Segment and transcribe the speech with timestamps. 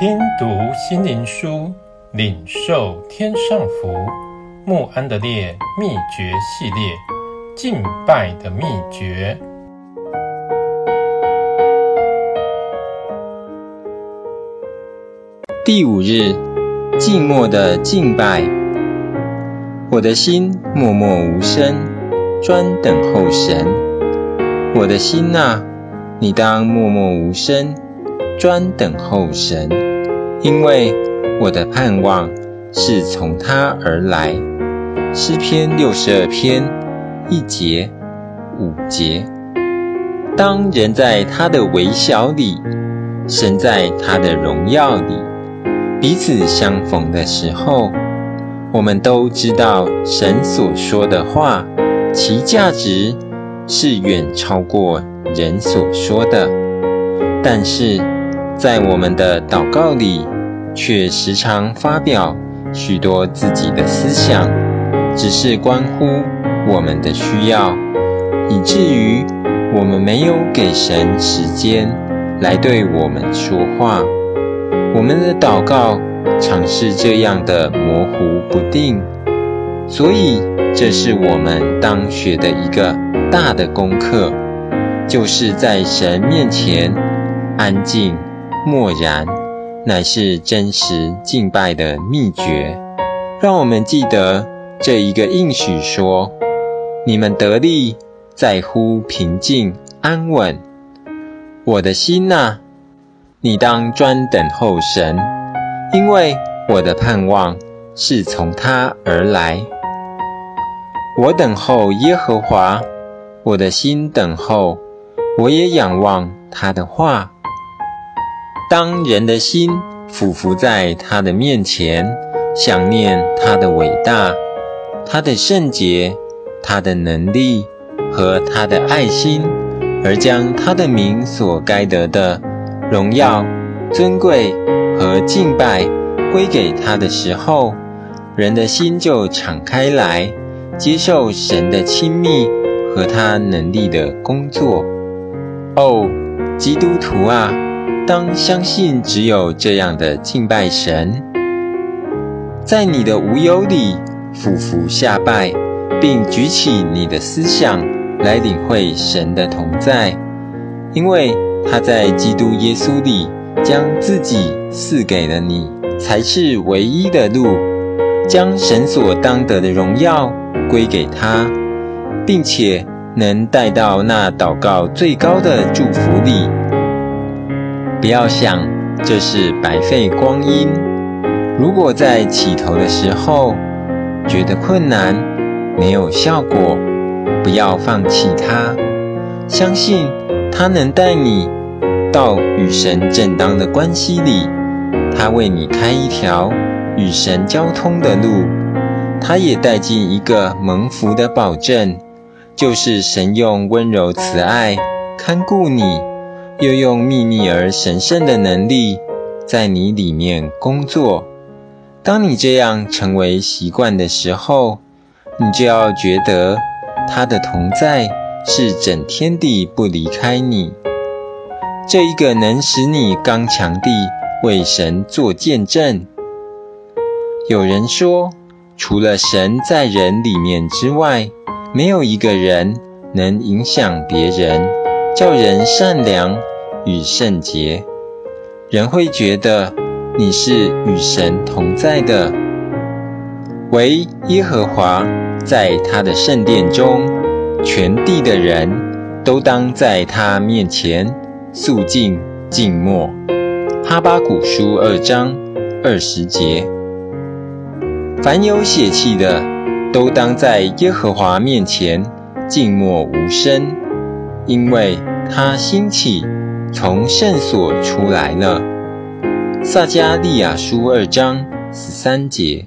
[0.00, 1.72] 听读心灵书，
[2.12, 3.92] 领受天上福。
[4.64, 6.94] 慕安德烈秘诀系列，
[7.56, 8.62] 敬拜的秘
[8.92, 9.36] 诀。
[15.64, 16.36] 第五日，
[17.00, 18.44] 静默的敬拜。
[19.90, 21.74] 我的心默默无声，
[22.40, 23.66] 专等候神。
[24.76, 25.60] 我的心哪，
[26.20, 27.74] 你当默默无声，
[28.38, 29.68] 专等候神，
[30.40, 30.94] 因为
[31.40, 32.30] 我的盼望
[32.72, 34.34] 是从他而来。
[35.12, 36.62] 诗篇六十二篇
[37.28, 37.90] 一节、
[38.58, 39.24] 五节。
[40.36, 42.56] 当人在他的微笑里，
[43.26, 45.18] 神在他的荣耀里，
[46.00, 47.90] 彼此相逢的时候，
[48.72, 51.66] 我们都知道神所说的话，
[52.12, 53.16] 其价值
[53.66, 55.02] 是远超过
[55.34, 56.48] 人所说的，
[57.42, 57.98] 但是，
[58.58, 60.26] 在我们的祷告里，
[60.74, 62.36] 却时常发表
[62.72, 64.50] 许多自己的思想，
[65.14, 66.04] 只是关乎
[66.66, 67.72] 我们的需要，
[68.50, 69.24] 以至于
[69.72, 71.88] 我们没有给神时间
[72.40, 74.02] 来对我们说话。
[74.92, 76.00] 我们的祷告
[76.40, 79.00] 常是这样的模糊不定，
[79.86, 80.42] 所以
[80.74, 82.98] 这是我们当学的一个
[83.30, 84.32] 大的功课，
[85.06, 86.92] 就是在神面前
[87.56, 88.16] 安静。
[88.68, 89.26] 默然，
[89.86, 92.78] 乃是真实敬拜的秘诀。
[93.40, 94.46] 让我们记得
[94.78, 96.30] 这一个应许说
[97.06, 97.96] ：“你们得力
[98.34, 100.58] 在乎平静安稳。”
[101.64, 102.58] 我的心呐，
[103.40, 105.18] 你当专等候神，
[105.94, 106.36] 因为
[106.68, 107.56] 我的盼望
[107.94, 109.64] 是从他而来。
[111.16, 112.82] 我等候耶和华，
[113.44, 114.78] 我的心等候，
[115.38, 117.32] 我也仰望他的话。
[118.70, 119.70] 当人的心
[120.08, 122.06] 俯伏在他的面前，
[122.54, 124.34] 想念他的伟大、
[125.06, 126.14] 他的圣洁、
[126.62, 127.64] 他的能力
[128.12, 129.42] 和他的爱心，
[130.04, 132.42] 而将他的名所该得的
[132.92, 133.42] 荣耀、
[133.90, 134.52] 尊贵
[134.98, 135.88] 和敬拜
[136.30, 137.72] 归给他的时候，
[138.36, 140.30] 人的心就敞开来，
[140.76, 142.46] 接受神的亲密
[142.94, 144.84] 和他能力的工作。
[145.76, 146.06] 哦，
[146.58, 147.50] 基督徒啊！
[148.08, 151.22] 当相信，只有这样的敬拜神，
[152.64, 153.98] 在你的无忧里
[154.32, 155.52] 俯伏下拜，
[156.00, 157.78] 并举起你的思想
[158.20, 160.16] 来领会神的同在，
[160.94, 161.36] 因为
[161.70, 163.28] 他在基督耶稣里
[163.62, 165.70] 将自己赐给了你，
[166.00, 167.46] 才是唯一的路，
[168.26, 170.32] 将神所当得的荣耀
[170.70, 171.44] 归给他，
[172.26, 176.48] 并且能带到那祷告最高的祝福里。
[178.00, 178.60] 不要想
[179.02, 180.68] 这是白费光阴。
[181.58, 183.56] 如果在起头的时候
[184.28, 185.16] 觉得困难，
[185.76, 186.78] 没有效果，
[187.42, 188.76] 不要放弃它。
[189.48, 190.06] 相信
[190.52, 191.50] 它能带你
[192.12, 194.48] 到与神正当的关系里，
[195.16, 196.52] 它为你开一条
[196.96, 198.46] 与神交通的路，
[199.20, 201.98] 它也带进一个蒙福的保证，
[202.54, 204.76] 就是神用温柔慈爱
[205.18, 206.00] 看顾你。
[206.60, 208.98] 又用秘密而神圣的能力
[209.46, 211.24] 在你里面工作。
[212.02, 214.78] 当你这样成为习惯的时候，
[215.38, 216.58] 你就要觉得
[217.06, 218.10] 他的同在
[218.44, 220.72] 是整天地不离开你。
[221.88, 223.90] 这一个能使你刚强地
[224.42, 226.06] 为神做见证。
[227.48, 228.30] 有人说，
[228.76, 231.30] 除了神在人里面之外，
[231.72, 232.80] 没有一个人
[233.14, 234.77] 能影响别人。
[235.18, 236.38] 叫人善良
[236.84, 237.84] 与圣洁，
[238.70, 239.74] 人会觉得
[240.16, 242.32] 你是与神同在的。
[243.72, 245.04] 唯耶和华
[245.44, 247.02] 在他的圣殿中，
[247.64, 248.70] 全地的人
[249.24, 251.12] 都当在他面前
[251.52, 253.10] 肃静静默。
[253.84, 255.36] 哈巴谷书二章
[255.82, 256.64] 二十节。
[258.22, 259.42] 凡有血气的，
[259.92, 262.06] 都当在耶和华面前
[262.46, 263.74] 静默无声。
[264.48, 264.98] 因为
[265.30, 266.24] 他兴起，
[266.72, 268.62] 从圣所出来了。
[269.62, 272.66] 撒迦利亚书二章十三节。